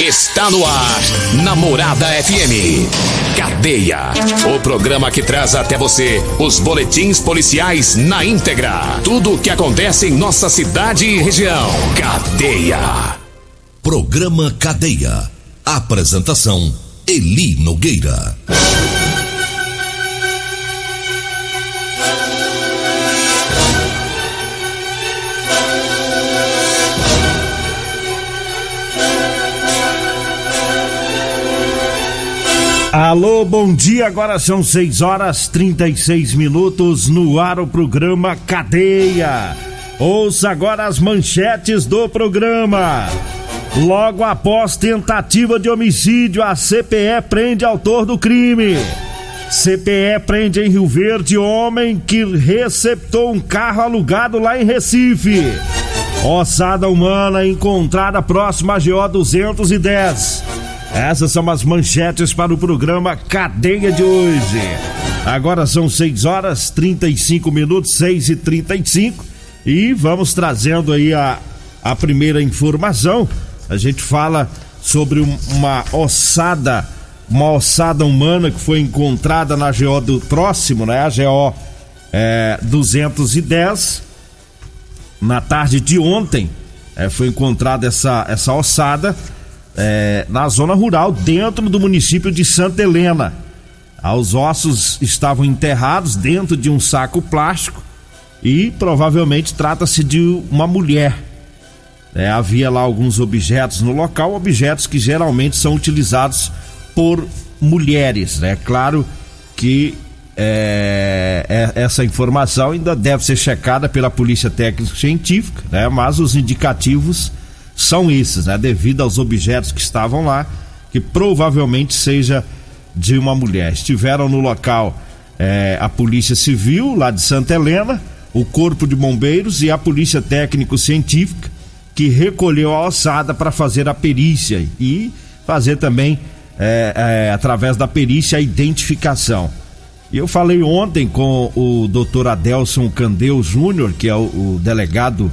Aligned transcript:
Está 0.00 0.50
no 0.50 0.64
ar, 0.64 1.00
Namorada 1.44 2.06
FM. 2.06 2.88
Cadeia. 3.36 4.12
O 4.56 4.58
programa 4.58 5.10
que 5.10 5.22
traz 5.22 5.54
até 5.54 5.76
você 5.76 6.22
os 6.38 6.58
boletins 6.58 7.20
policiais 7.20 7.96
na 7.96 8.24
íntegra. 8.24 8.98
Tudo 9.04 9.34
o 9.34 9.38
que 9.38 9.50
acontece 9.50 10.06
em 10.06 10.12
nossa 10.12 10.48
cidade 10.48 11.04
e 11.04 11.22
região. 11.22 11.68
Cadeia. 11.94 13.18
Programa 13.82 14.50
Cadeia. 14.58 15.30
Apresentação: 15.66 16.74
Eli 17.06 17.56
Nogueira. 17.56 18.34
Alô, 32.92 33.44
bom 33.44 33.72
dia. 33.72 34.08
Agora 34.08 34.36
são 34.40 34.64
6 34.64 35.00
horas 35.00 35.46
36 35.46 36.34
minutos 36.34 37.08
no 37.08 37.38
ar 37.38 37.60
o 37.60 37.66
programa 37.66 38.34
Cadeia. 38.34 39.56
Ouça 39.96 40.50
agora 40.50 40.86
as 40.86 40.98
manchetes 40.98 41.86
do 41.86 42.08
programa. 42.08 43.06
Logo 43.76 44.24
após 44.24 44.76
tentativa 44.76 45.60
de 45.60 45.70
homicídio, 45.70 46.42
a 46.42 46.56
CPE 46.56 47.22
prende 47.28 47.64
autor 47.64 48.04
do 48.04 48.18
crime. 48.18 48.76
CPE 49.48 50.18
prende 50.26 50.60
em 50.60 50.68
Rio 50.68 50.86
Verde 50.88 51.38
homem 51.38 51.96
que 52.04 52.24
receptou 52.24 53.30
um 53.32 53.38
carro 53.38 53.82
alugado 53.82 54.40
lá 54.40 54.60
em 54.60 54.64
Recife. 54.64 55.44
Ossada 56.24 56.88
humana 56.88 57.46
encontrada 57.46 58.20
próxima 58.20 58.74
a 58.74 58.78
GO 58.80 59.08
210. 59.12 60.59
Essas 60.92 61.30
são 61.30 61.48
as 61.48 61.62
manchetes 61.62 62.34
para 62.34 62.52
o 62.52 62.58
programa 62.58 63.16
Cadeia 63.16 63.92
de 63.92 64.02
hoje. 64.02 64.60
Agora 65.24 65.66
são 65.66 65.88
6 65.88 66.24
horas 66.24 66.70
35 66.70 67.50
minutos, 67.52 67.94
6 67.94 68.30
e 68.30 68.36
35 68.36 69.24
e 69.64 69.92
vamos 69.92 70.34
trazendo 70.34 70.92
aí 70.92 71.14
a, 71.14 71.38
a 71.82 71.94
primeira 71.94 72.42
informação. 72.42 73.28
A 73.68 73.76
gente 73.76 74.02
fala 74.02 74.50
sobre 74.82 75.20
uma 75.52 75.84
ossada, 75.92 76.88
uma 77.28 77.52
ossada 77.52 78.04
humana 78.04 78.50
que 78.50 78.58
foi 78.58 78.80
encontrada 78.80 79.56
na 79.56 79.70
GO 79.70 80.00
do 80.00 80.20
próximo, 80.20 80.84
né? 80.84 81.00
A 81.00 81.08
GO 81.08 81.54
é, 82.12 82.58
210. 82.62 84.02
Na 85.20 85.40
tarde 85.40 85.80
de 85.80 85.98
ontem 86.00 86.50
é, 86.96 87.08
foi 87.08 87.28
encontrada 87.28 87.86
essa, 87.86 88.26
essa 88.28 88.52
ossada 88.52 89.14
é, 89.80 90.26
na 90.28 90.48
zona 90.48 90.74
rural, 90.74 91.10
dentro 91.10 91.68
do 91.68 91.80
município 91.80 92.30
de 92.30 92.44
Santa 92.44 92.82
Helena. 92.82 93.32
Os 94.16 94.34
ossos 94.34 94.98
estavam 95.00 95.44
enterrados 95.44 96.16
dentro 96.16 96.56
de 96.56 96.70
um 96.70 96.80
saco 96.80 97.20
plástico 97.20 97.82
e 98.42 98.70
provavelmente 98.72 99.54
trata-se 99.54 100.02
de 100.02 100.20
uma 100.50 100.66
mulher. 100.66 101.16
É, 102.14 102.28
havia 102.28 102.70
lá 102.70 102.80
alguns 102.80 103.20
objetos 103.20 103.82
no 103.82 103.92
local, 103.92 104.34
objetos 104.34 104.86
que 104.86 104.98
geralmente 104.98 105.56
são 105.56 105.74
utilizados 105.74 106.50
por 106.94 107.26
mulheres. 107.60 108.42
É 108.42 108.50
né? 108.50 108.58
claro 108.64 109.06
que 109.54 109.94
é, 110.36 111.44
é, 111.48 111.82
essa 111.82 112.04
informação 112.04 112.70
ainda 112.70 112.96
deve 112.96 113.24
ser 113.24 113.36
checada 113.36 113.88
pela 113.88 114.10
Polícia 114.10 114.48
Técnica 114.48 114.96
Científica, 114.96 115.62
né? 115.70 115.88
mas 115.88 116.18
os 116.18 116.34
indicativos 116.34 117.30
são 117.82 118.10
esses, 118.10 118.46
né? 118.46 118.58
Devido 118.58 119.02
aos 119.02 119.18
objetos 119.18 119.72
que 119.72 119.80
estavam 119.80 120.24
lá, 120.24 120.46
que 120.92 121.00
provavelmente 121.00 121.94
seja 121.94 122.44
de 122.94 123.16
uma 123.16 123.34
mulher. 123.34 123.72
Estiveram 123.72 124.28
no 124.28 124.40
local 124.40 125.00
é, 125.38 125.78
a 125.80 125.88
Polícia 125.88 126.34
Civil, 126.34 126.94
lá 126.94 127.10
de 127.10 127.20
Santa 127.20 127.54
Helena, 127.54 128.00
o 128.32 128.44
Corpo 128.44 128.86
de 128.86 128.94
Bombeiros 128.94 129.62
e 129.62 129.70
a 129.70 129.78
Polícia 129.78 130.20
Técnico-Científica, 130.20 131.50
que 131.94 132.08
recolheu 132.08 132.72
a 132.72 132.86
ossada 132.86 133.32
para 133.32 133.50
fazer 133.50 133.88
a 133.88 133.94
perícia 133.94 134.64
e 134.78 135.12
fazer 135.46 135.76
também, 135.76 136.18
é, 136.58 136.92
é, 137.28 137.32
através 137.32 137.76
da 137.76 137.88
perícia, 137.88 138.38
a 138.38 138.40
identificação. 138.40 139.50
Eu 140.12 140.26
falei 140.26 140.62
ontem 140.62 141.08
com 141.08 141.52
o 141.54 141.88
doutor 141.88 142.26
Adelson 142.26 142.90
Candeu 142.90 143.42
Júnior, 143.42 143.92
que 143.92 144.08
é 144.08 144.14
o, 144.14 144.24
o 144.24 144.60
delegado 144.62 145.30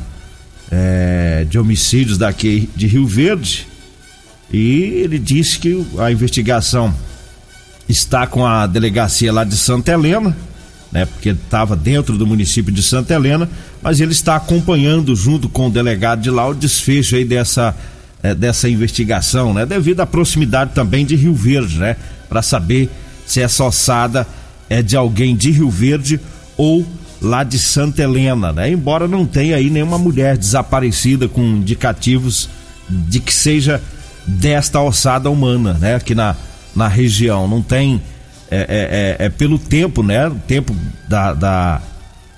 é, 0.71 1.45
de 1.49 1.57
homicídios 1.57 2.17
daqui 2.17 2.69
de 2.75 2.87
Rio 2.87 3.05
Verde 3.05 3.67
e 4.51 5.01
ele 5.03 5.19
disse 5.19 5.59
que 5.59 5.85
a 5.97 6.11
investigação 6.11 6.93
está 7.87 8.25
com 8.25 8.45
a 8.45 8.65
delegacia 8.65 9.31
lá 9.31 9.43
de 9.43 9.55
Santa 9.55 9.91
Helena, 9.91 10.35
né? 10.91 11.05
Porque 11.05 11.29
estava 11.29 11.75
dentro 11.75 12.17
do 12.17 12.25
município 12.25 12.71
de 12.71 12.81
Santa 12.81 13.13
Helena, 13.13 13.49
mas 13.81 13.99
ele 13.99 14.13
está 14.13 14.35
acompanhando 14.35 15.15
junto 15.15 15.49
com 15.49 15.67
o 15.67 15.71
delegado 15.71 16.21
de 16.21 16.29
lá 16.29 16.47
o 16.47 16.53
desfecho 16.53 17.15
aí 17.15 17.25
dessa 17.25 17.75
é, 18.23 18.33
dessa 18.33 18.67
investigação, 18.67 19.53
né? 19.53 19.65
Devido 19.65 19.99
à 19.99 20.05
proximidade 20.05 20.71
também 20.73 21.05
de 21.05 21.15
Rio 21.15 21.33
Verde, 21.33 21.77
né? 21.77 21.95
Para 22.29 22.41
saber 22.41 22.89
se 23.25 23.41
essa 23.41 23.63
ossada 23.63 24.25
é 24.69 24.81
de 24.81 24.95
alguém 24.95 25.35
de 25.35 25.51
Rio 25.51 25.69
Verde 25.69 26.19
ou 26.55 26.85
lá 27.21 27.43
de 27.43 27.57
Santa 27.57 28.03
Helena, 28.03 28.51
né? 28.51 28.69
Embora 28.69 29.07
não 29.07 29.25
tenha 29.25 29.55
aí 29.55 29.69
nenhuma 29.69 29.97
mulher 29.97 30.37
desaparecida 30.37 31.27
com 31.27 31.41
indicativos 31.41 32.49
de 32.89 33.19
que 33.19 33.33
seja 33.33 33.81
desta 34.25 34.81
ossada 34.81 35.29
humana, 35.29 35.73
né? 35.73 35.95
Aqui 35.95 36.13
na, 36.13 36.35
na 36.75 36.87
região. 36.87 37.47
Não 37.47 37.61
tem. 37.61 38.01
É, 38.49 39.17
é, 39.19 39.25
é, 39.25 39.25
é 39.25 39.29
pelo 39.29 39.57
tempo, 39.57 40.01
né? 40.03 40.27
O 40.27 40.35
tempo 40.35 40.75
da, 41.07 41.33
da 41.33 41.81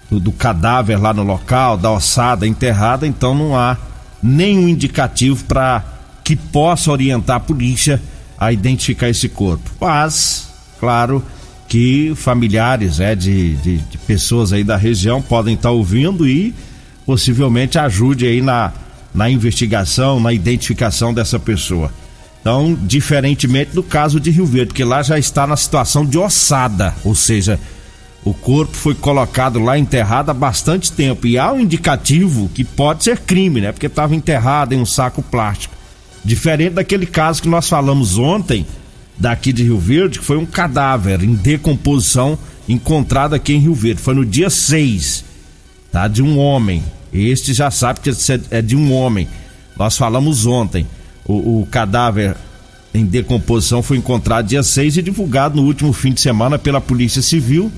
do, 0.10 0.20
do, 0.20 0.32
cadáver 0.32 1.00
lá 1.00 1.14
no 1.14 1.24
local, 1.24 1.78
da 1.78 1.92
ossada 1.92 2.48
enterrada, 2.48 3.06
então 3.06 3.36
não 3.36 3.56
há 3.56 3.78
nenhum 4.24 4.68
indicativo 4.68 5.44
para 5.46 5.84
que 6.24 6.36
possa 6.36 6.92
orientar 6.92 7.38
a 7.38 7.40
polícia 7.40 8.02
a 8.38 8.52
identificar 8.52 9.10
esse 9.10 9.30
corpo. 9.30 9.70
Mas, 9.80 10.48
claro 10.80 11.24
que 11.70 12.14
familiares 12.16 13.00
é, 13.00 13.14
de, 13.16 13.56
de, 13.58 13.78
de 13.78 13.98
pessoas 14.00 14.52
aí 14.52 14.64
da 14.64 14.76
região 14.76 15.22
podem 15.22 15.54
estar 15.54 15.70
tá 15.70 15.74
ouvindo 15.74 16.28
e 16.28 16.54
possivelmente 17.06 17.78
ajude 17.78 18.26
aí 18.26 18.42
na, 18.42 18.74
na 19.14 19.30
investigação, 19.30 20.20
na 20.20 20.34
identificação 20.34 21.14
dessa 21.14 21.40
pessoa. 21.40 21.94
Então, 22.42 22.76
diferentemente 22.82 23.72
do 23.72 23.84
caso 23.84 24.20
de 24.20 24.32
Rio 24.32 24.46
Verde, 24.46 24.74
que 24.74 24.84
lá 24.84 25.04
já 25.04 25.20
está 25.20 25.46
na 25.46 25.56
situação 25.56 26.06
de 26.06 26.18
ossada, 26.18 26.96
ou 27.04 27.14
seja, 27.14 27.60
o 28.24 28.34
corpo 28.34 28.76
foi 28.76 28.96
colocado 28.96 29.60
lá 29.60 29.78
enterrado 29.78 30.32
há 30.32 30.34
bastante 30.34 30.92
tempo 30.92 31.28
e 31.28 31.38
há 31.38 31.52
um 31.52 31.60
indicativo 31.60 32.50
que 32.50 32.64
pode 32.64 33.04
ser 33.04 33.20
crime, 33.20 33.62
né? 33.62 33.72
Porque 33.72 33.86
estava 33.86 34.16
enterrado 34.16 34.74
em 34.74 34.80
um 34.80 34.86
saco 34.86 35.22
plástico. 35.22 35.76
Diferente 36.24 36.74
daquele 36.74 37.06
caso 37.06 37.42
que 37.42 37.48
nós 37.48 37.70
falamos 37.70 38.18
ontem, 38.18 38.66
daqui 39.20 39.52
de 39.52 39.64
Rio 39.64 39.78
Verde, 39.78 40.20
que 40.20 40.26
foi 40.26 40.38
um 40.38 40.46
cadáver 40.46 41.24
em 41.24 41.34
decomposição 41.34 42.38
encontrado 42.68 43.34
aqui 43.34 43.54
em 43.54 43.60
Rio 43.60 43.74
Verde. 43.74 44.02
Foi 44.02 44.14
no 44.14 44.26
dia 44.26 44.50
6, 44.50 45.26
tá? 45.92 46.08
De 46.08 46.22
um 46.22 46.38
homem. 46.38 46.84
Este 47.12 47.54
já 47.54 47.70
sabe 47.70 48.00
que 48.00 48.12
é 48.52 48.62
de 48.62 48.76
um 48.76 48.94
homem. 48.94 49.28
Nós 49.78 49.98
falamos 49.98 50.46
ontem. 50.46 50.88
O, 51.26 51.62
o 51.62 51.68
cadáver 51.68 52.36
em 52.94 53.06
decomposição 53.06 53.84
foi 53.84 53.98
encontrado 53.98 54.48
dia 54.48 54.64
6 54.64 54.98
e 54.98 55.02
divulgado 55.02 55.58
no 55.58 55.68
último 55.68 55.92
fim 55.94 56.14
de 56.14 56.22
semana 56.22 56.58
pela 56.58 56.80
Polícia 56.80 57.22
Civil. 57.22 57.72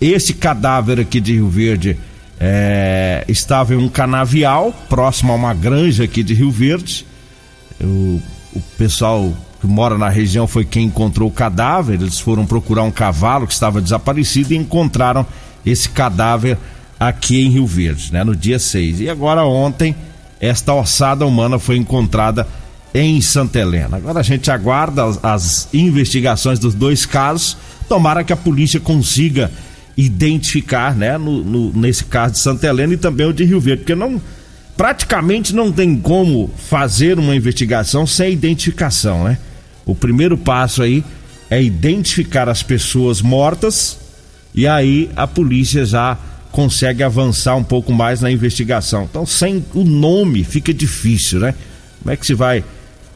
Esse 0.00 0.32
cadáver 0.32 0.98
aqui 0.98 1.20
de 1.20 1.34
Rio 1.34 1.48
Verde 1.48 1.96
é, 2.38 3.24
estava 3.28 3.74
em 3.74 3.76
um 3.76 3.88
canavial 3.88 4.72
próximo 4.88 5.32
a 5.32 5.36
uma 5.36 5.52
granja 5.52 6.04
aqui 6.04 6.22
de 6.22 6.32
Rio 6.32 6.50
Verde. 6.50 7.06
O, 7.80 8.20
o 8.54 8.60
pessoal 8.78 9.32
que 9.60 9.66
mora 9.66 9.98
na 9.98 10.08
região, 10.08 10.46
foi 10.46 10.64
quem 10.64 10.86
encontrou 10.86 11.28
o 11.28 11.32
cadáver. 11.32 12.00
Eles 12.00 12.18
foram 12.18 12.46
procurar 12.46 12.82
um 12.82 12.90
cavalo 12.90 13.46
que 13.46 13.52
estava 13.52 13.80
desaparecido 13.80 14.54
e 14.54 14.56
encontraram 14.56 15.26
esse 15.64 15.88
cadáver 15.88 16.56
aqui 16.98 17.42
em 17.42 17.50
Rio 17.50 17.66
Verde, 17.66 18.12
né, 18.12 18.24
no 18.24 18.34
dia 18.34 18.58
6. 18.58 19.00
E 19.00 19.08
agora 19.08 19.44
ontem 19.44 19.94
esta 20.40 20.72
ossada 20.72 21.26
humana 21.26 21.58
foi 21.58 21.76
encontrada 21.76 22.46
em 22.94 23.20
Santa 23.20 23.58
Helena. 23.58 23.96
Agora 23.96 24.20
a 24.20 24.22
gente 24.22 24.50
aguarda 24.50 25.04
as, 25.04 25.24
as 25.24 25.68
investigações 25.72 26.58
dos 26.58 26.74
dois 26.74 27.04
casos. 27.04 27.56
Tomara 27.88 28.24
que 28.24 28.32
a 28.32 28.36
polícia 28.36 28.80
consiga 28.80 29.50
identificar, 29.96 30.94
né, 30.94 31.18
no, 31.18 31.44
no, 31.44 31.72
nesse 31.72 32.04
caso 32.04 32.32
de 32.32 32.38
Santa 32.38 32.66
Helena 32.66 32.94
e 32.94 32.96
também 32.96 33.26
o 33.26 33.32
de 33.32 33.44
Rio 33.44 33.60
Verde, 33.60 33.82
porque 33.82 33.94
não 33.94 34.20
praticamente 34.76 35.54
não 35.54 35.70
tem 35.70 35.94
como 35.94 36.50
fazer 36.56 37.18
uma 37.18 37.36
investigação 37.36 38.06
sem 38.06 38.32
identificação, 38.32 39.24
né? 39.24 39.36
O 39.84 39.94
primeiro 39.94 40.36
passo 40.36 40.82
aí 40.82 41.04
é 41.50 41.62
identificar 41.62 42.48
as 42.48 42.62
pessoas 42.62 43.20
mortas 43.20 43.98
e 44.54 44.66
aí 44.66 45.10
a 45.16 45.26
polícia 45.26 45.84
já 45.84 46.16
consegue 46.52 47.02
avançar 47.02 47.54
um 47.54 47.64
pouco 47.64 47.92
mais 47.92 48.20
na 48.20 48.30
investigação. 48.30 49.04
Então, 49.04 49.24
sem 49.24 49.64
o 49.74 49.84
nome 49.84 50.44
fica 50.44 50.74
difícil, 50.74 51.40
né? 51.40 51.54
Como 52.02 52.12
é 52.12 52.16
que 52.16 52.26
se 52.26 52.34
vai 52.34 52.64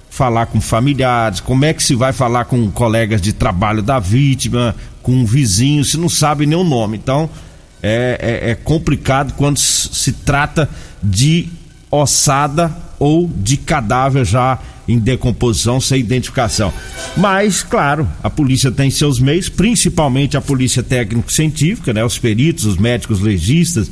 falar 0.08 0.46
com 0.46 0.60
familiares? 0.60 1.40
Como 1.40 1.64
é 1.64 1.72
que 1.72 1.82
se 1.82 1.94
vai 1.94 2.12
falar 2.12 2.44
com 2.44 2.70
colegas 2.70 3.20
de 3.20 3.32
trabalho 3.32 3.82
da 3.82 3.98
vítima, 3.98 4.74
com 5.02 5.12
um 5.12 5.24
vizinho, 5.24 5.84
se 5.84 5.96
não 5.96 6.08
sabe 6.08 6.46
nem 6.46 6.58
o 6.58 6.64
nome? 6.64 6.96
Então, 6.96 7.28
é, 7.82 8.42
é, 8.46 8.50
é 8.50 8.54
complicado 8.54 9.34
quando 9.34 9.58
se 9.58 10.12
trata 10.12 10.68
de 11.02 11.48
ossada 11.90 12.74
ou 12.98 13.30
de 13.34 13.56
cadáver 13.56 14.24
já 14.24 14.58
em 14.86 14.98
decomposição 14.98 15.80
sem 15.80 16.00
identificação. 16.00 16.72
Mas, 17.16 17.62
claro, 17.62 18.08
a 18.22 18.28
polícia 18.28 18.70
tem 18.70 18.90
seus 18.90 19.18
meios, 19.18 19.48
principalmente 19.48 20.36
a 20.36 20.40
polícia 20.40 20.82
técnico-científica, 20.82 21.92
né? 21.92 22.04
Os 22.04 22.18
peritos, 22.18 22.64
os 22.64 22.76
médicos 22.76 23.20
legistas, 23.20 23.90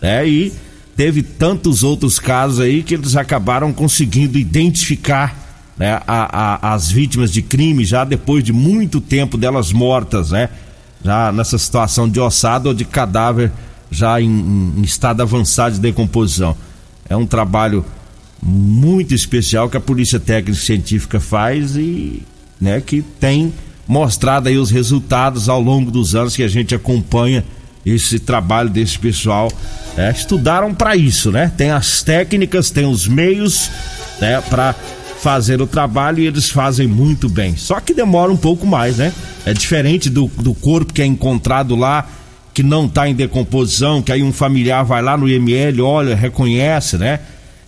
né? 0.00 0.26
E 0.26 0.52
teve 0.96 1.22
tantos 1.22 1.82
outros 1.82 2.18
casos 2.18 2.60
aí 2.60 2.82
que 2.82 2.94
eles 2.94 3.16
acabaram 3.16 3.72
conseguindo 3.72 4.38
identificar 4.38 5.50
né, 5.78 6.00
a, 6.06 6.68
a, 6.68 6.74
as 6.74 6.90
vítimas 6.90 7.32
de 7.32 7.40
crime 7.40 7.86
já 7.86 8.04
depois 8.04 8.44
de 8.44 8.52
muito 8.52 9.00
tempo 9.00 9.38
delas 9.38 9.72
mortas, 9.72 10.30
né? 10.30 10.48
Já 11.02 11.32
nessa 11.32 11.56
situação 11.56 12.08
de 12.08 12.20
ossada 12.20 12.68
ou 12.68 12.74
de 12.74 12.84
cadáver 12.84 13.50
já 13.90 14.20
em, 14.20 14.74
em 14.76 14.82
estado 14.82 15.22
avançado 15.22 15.74
de 15.74 15.80
decomposição. 15.80 16.56
É 17.08 17.16
um 17.16 17.26
trabalho 17.26 17.84
muito 18.42 19.14
especial 19.14 19.68
que 19.68 19.76
a 19.76 19.80
Polícia 19.80 20.18
Técnica 20.18 20.60
Científica 20.60 21.20
faz 21.20 21.76
e 21.76 22.22
né, 22.60 22.80
que 22.80 23.02
tem 23.02 23.52
mostrado 23.86 24.48
aí 24.48 24.56
os 24.56 24.70
resultados 24.70 25.48
ao 25.48 25.60
longo 25.60 25.90
dos 25.90 26.14
anos 26.14 26.36
que 26.36 26.42
a 26.42 26.48
gente 26.48 26.74
acompanha 26.74 27.44
esse 27.84 28.18
trabalho 28.18 28.70
desse 28.70 28.98
pessoal. 28.98 29.50
Né, 29.96 30.12
estudaram 30.16 30.74
para 30.74 30.96
isso, 30.96 31.30
né? 31.30 31.52
Tem 31.56 31.70
as 31.70 32.02
técnicas, 32.02 32.70
tem 32.70 32.86
os 32.86 33.08
meios, 33.08 33.70
né, 34.20 34.40
para 34.48 34.74
fazer 35.20 35.60
o 35.60 35.66
trabalho 35.66 36.20
e 36.20 36.26
eles 36.26 36.48
fazem 36.48 36.86
muito 36.86 37.28
bem. 37.28 37.56
Só 37.56 37.78
que 37.78 37.92
demora 37.92 38.32
um 38.32 38.36
pouco 38.36 38.66
mais, 38.66 38.96
né? 38.96 39.12
É 39.44 39.52
diferente 39.52 40.08
do, 40.08 40.28
do 40.38 40.54
corpo 40.54 40.92
que 40.92 41.02
é 41.02 41.06
encontrado 41.06 41.76
lá 41.76 42.08
que 42.54 42.62
não 42.62 42.86
está 42.86 43.08
em 43.08 43.14
decomposição, 43.14 44.02
que 44.02 44.10
aí 44.10 44.22
um 44.22 44.32
familiar 44.32 44.84
vai 44.84 45.02
lá 45.02 45.16
no 45.16 45.28
IML, 45.28 45.82
olha, 45.82 46.16
reconhece, 46.16 46.96
né? 46.96 47.20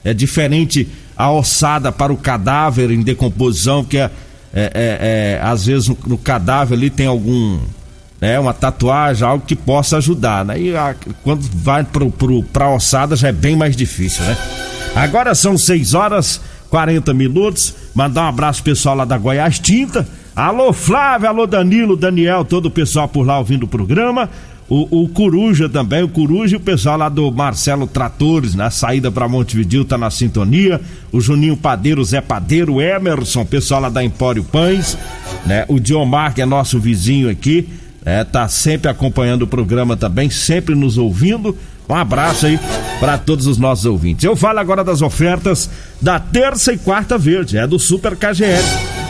É 0.04 0.12
diferente 0.12 0.88
a 1.16 1.30
ossada 1.30 1.92
para 1.92 2.12
o 2.12 2.16
cadáver 2.16 2.90
em 2.90 3.02
decomposição, 3.02 3.84
que 3.84 3.98
é, 3.98 4.10
é, 4.54 4.70
é, 4.74 5.40
às 5.42 5.66
vezes 5.66 5.88
no, 5.88 5.96
no, 6.06 6.18
cadáver 6.18 6.76
ali 6.76 6.90
tem 6.90 7.06
algum, 7.06 7.60
né, 8.20 8.38
uma 8.38 8.52
tatuagem, 8.52 9.26
algo 9.26 9.44
que 9.46 9.56
possa 9.56 9.98
ajudar, 9.98 10.44
né? 10.44 10.60
E 10.60 10.76
a, 10.76 10.94
quando 11.22 11.42
vai 11.54 11.86
para 12.52 12.64
a 12.64 12.74
ossada 12.74 13.16
já 13.16 13.28
é 13.28 13.32
bem 13.32 13.56
mais 13.56 13.76
difícil, 13.76 14.24
né? 14.24 14.36
Agora 14.94 15.34
são 15.34 15.56
6 15.56 15.94
horas 15.94 16.40
40 16.68 17.12
minutos. 17.12 17.74
Mandar 17.94 18.24
um 18.24 18.28
abraço 18.28 18.62
pessoal 18.62 18.96
lá 18.96 19.04
da 19.04 19.18
Goiás 19.18 19.58
Tinta. 19.58 20.06
Alô 20.34 20.72
Flávio, 20.72 21.28
alô 21.28 21.46
Danilo, 21.46 21.96
Daniel, 21.96 22.44
todo 22.44 22.66
o 22.66 22.70
pessoal 22.70 23.06
por 23.06 23.26
lá 23.26 23.38
ouvindo 23.38 23.64
o 23.64 23.68
programa. 23.68 24.30
O, 24.74 25.02
o 25.02 25.08
Coruja 25.10 25.68
também, 25.68 26.02
o 26.02 26.08
Coruja 26.08 26.54
e 26.54 26.56
o 26.56 26.60
pessoal 26.60 26.96
lá 26.96 27.10
do 27.10 27.30
Marcelo 27.30 27.86
Tratores, 27.86 28.54
na 28.54 28.70
saída 28.70 29.12
para 29.12 29.28
Montevidil, 29.28 29.84
tá 29.84 29.98
na 29.98 30.10
sintonia. 30.10 30.80
O 31.12 31.20
Juninho 31.20 31.58
Padeiro, 31.58 32.02
Zé 32.02 32.22
Padeiro, 32.22 32.80
Emerson, 32.80 33.44
pessoal 33.44 33.82
lá 33.82 33.90
da 33.90 34.02
Empório 34.02 34.42
Pães, 34.42 34.96
né? 35.44 35.66
O 35.68 35.78
Diomar, 35.78 36.34
que 36.34 36.40
é 36.40 36.46
nosso 36.46 36.80
vizinho 36.80 37.28
aqui, 37.28 37.68
é, 38.02 38.24
tá 38.24 38.48
sempre 38.48 38.90
acompanhando 38.90 39.42
o 39.42 39.46
programa 39.46 39.94
também, 39.94 40.30
sempre 40.30 40.74
nos 40.74 40.96
ouvindo. 40.96 41.54
Um 41.86 41.94
abraço 41.94 42.46
aí 42.46 42.58
para 42.98 43.18
todos 43.18 43.46
os 43.46 43.58
nossos 43.58 43.84
ouvintes. 43.84 44.24
Eu 44.24 44.34
falo 44.34 44.58
agora 44.58 44.82
das 44.82 45.02
ofertas 45.02 45.68
da 46.00 46.18
terça 46.18 46.72
e 46.72 46.78
quarta 46.78 47.18
verde, 47.18 47.58
é 47.58 47.66
do 47.66 47.78
Super 47.78 48.16
KGL. 48.16 49.01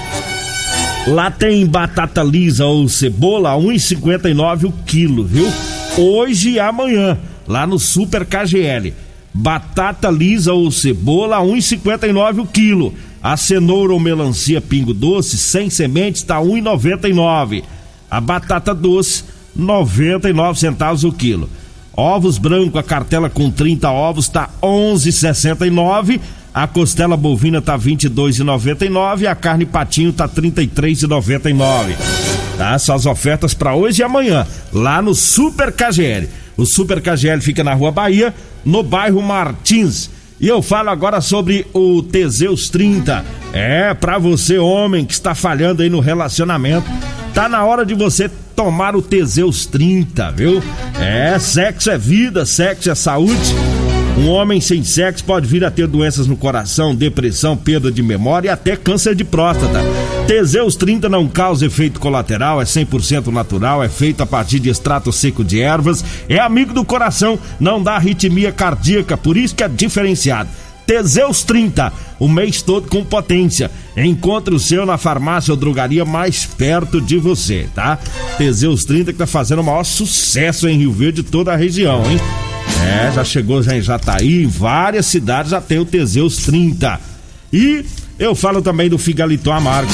Lá 1.06 1.32
tem 1.32 1.66
batata 1.66 2.22
lisa 2.22 2.64
ou 2.64 2.88
cebola 2.88 3.50
a 3.50 3.56
1,59 3.56 4.68
o 4.68 4.72
quilo, 4.86 5.24
viu? 5.24 5.48
Hoje 5.98 6.50
e 6.50 6.60
amanhã, 6.60 7.18
lá 7.46 7.66
no 7.66 7.76
Super 7.76 8.24
KGL. 8.24 8.94
Batata 9.34 10.08
lisa 10.08 10.52
ou 10.52 10.70
cebola 10.70 11.38
a 11.38 11.40
1,59 11.40 12.42
o 12.42 12.46
quilo. 12.46 12.94
A 13.20 13.36
cenoura 13.36 13.92
ou 13.92 13.98
melancia 13.98 14.60
pingo 14.60 14.94
doce 14.94 15.36
sem 15.36 15.68
sementes 15.68 16.22
está 16.22 16.36
1,99. 16.36 17.64
A 18.08 18.20
batata 18.20 18.72
doce 18.72 19.24
99 19.56 20.58
centavos 20.58 21.02
o 21.02 21.10
quilo. 21.10 21.50
Ovos 21.94 22.38
branco, 22.38 22.78
a 22.78 22.82
cartela 22.82 23.28
com 23.28 23.50
30 23.50 23.90
ovos 23.90 24.26
está 24.26 24.48
11,69 24.62 26.20
a 26.54 26.66
costela 26.66 27.16
bovina 27.16 27.62
tá 27.62 27.78
22,99 27.78 29.20
e 29.22 29.26
a 29.26 29.34
carne 29.34 29.64
patinho 29.64 30.12
tá 30.12 30.28
33,99. 30.28 31.96
Tá? 32.58 32.74
Essas 32.74 33.06
ofertas 33.06 33.54
para 33.54 33.74
hoje 33.74 34.02
e 34.02 34.04
amanhã, 34.04 34.46
lá 34.72 35.00
no 35.00 35.14
Super 35.14 35.72
KGL. 35.72 36.28
O 36.56 36.66
Super 36.66 37.00
KGL 37.00 37.40
fica 37.40 37.64
na 37.64 37.72
Rua 37.72 37.90
Bahia, 37.90 38.34
no 38.64 38.82
bairro 38.82 39.22
Martins. 39.22 40.10
E 40.38 40.46
eu 40.46 40.60
falo 40.60 40.90
agora 40.90 41.20
sobre 41.20 41.66
o 41.72 42.02
Teseus 42.02 42.68
30. 42.68 43.24
É, 43.52 43.94
para 43.94 44.18
você 44.18 44.58
homem 44.58 45.04
que 45.04 45.12
está 45.12 45.34
falhando 45.34 45.82
aí 45.82 45.88
no 45.88 46.00
relacionamento, 46.00 46.86
tá 47.32 47.48
na 47.48 47.64
hora 47.64 47.86
de 47.86 47.94
você 47.94 48.28
tomar 48.54 48.94
o 48.94 49.00
Teseus 49.00 49.64
30, 49.66 50.30
viu? 50.32 50.62
É, 51.00 51.38
sexo 51.38 51.90
é 51.90 51.96
vida, 51.96 52.44
sexo 52.44 52.90
é 52.90 52.94
saúde. 52.94 53.54
Um 54.16 54.28
homem 54.28 54.60
sem 54.60 54.84
sexo 54.84 55.24
pode 55.24 55.46
vir 55.46 55.64
a 55.64 55.70
ter 55.70 55.86
doenças 55.86 56.26
no 56.26 56.36
coração, 56.36 56.94
depressão, 56.94 57.56
perda 57.56 57.90
de 57.90 58.02
memória 58.02 58.48
e 58.48 58.50
até 58.50 58.76
câncer 58.76 59.14
de 59.14 59.24
próstata. 59.24 59.80
Teseus 60.26 60.76
30 60.76 61.08
não 61.08 61.26
causa 61.26 61.66
efeito 61.66 61.98
colateral, 61.98 62.60
é 62.60 62.64
100% 62.64 63.28
natural, 63.28 63.82
é 63.82 63.88
feito 63.88 64.22
a 64.22 64.26
partir 64.26 64.60
de 64.60 64.68
extrato 64.68 65.10
seco 65.10 65.42
de 65.42 65.60
ervas, 65.60 66.04
é 66.28 66.38
amigo 66.38 66.74
do 66.74 66.84
coração, 66.84 67.38
não 67.58 67.82
dá 67.82 67.94
arritmia 67.94 68.52
cardíaca, 68.52 69.16
por 69.16 69.36
isso 69.36 69.54
que 69.54 69.64
é 69.64 69.68
diferenciado. 69.68 70.48
Teseus 70.86 71.42
30, 71.44 71.92
o 72.18 72.28
mês 72.28 72.60
todo 72.60 72.88
com 72.88 73.04
potência. 73.04 73.70
Encontre 73.96 74.54
o 74.54 74.58
seu 74.58 74.84
na 74.84 74.98
farmácia 74.98 75.52
ou 75.52 75.56
drogaria 75.56 76.04
mais 76.04 76.44
perto 76.44 77.00
de 77.00 77.18
você, 77.18 77.68
tá? 77.74 77.98
Teseus 78.36 78.84
30 78.84 79.12
que 79.12 79.18
tá 79.18 79.26
fazendo 79.26 79.60
o 79.60 79.64
maior 79.64 79.84
sucesso 79.84 80.68
em 80.68 80.76
Rio 80.76 80.92
Verde 80.92 81.22
toda 81.22 81.52
a 81.52 81.56
região, 81.56 82.02
hein? 82.10 82.18
É, 82.84 83.12
já 83.12 83.24
chegou 83.24 83.62
já 83.62 83.76
em 83.76 83.82
Jataí, 83.82 84.44
em 84.44 84.46
várias 84.46 85.06
cidades 85.06 85.50
já 85.50 85.60
tem 85.60 85.78
o 85.78 85.84
Teseus 85.84 86.38
30. 86.38 87.00
E 87.52 87.84
eu 88.18 88.34
falo 88.34 88.62
também 88.62 88.88
do 88.88 88.98
Figaliton 88.98 89.52
Amargo. 89.52 89.92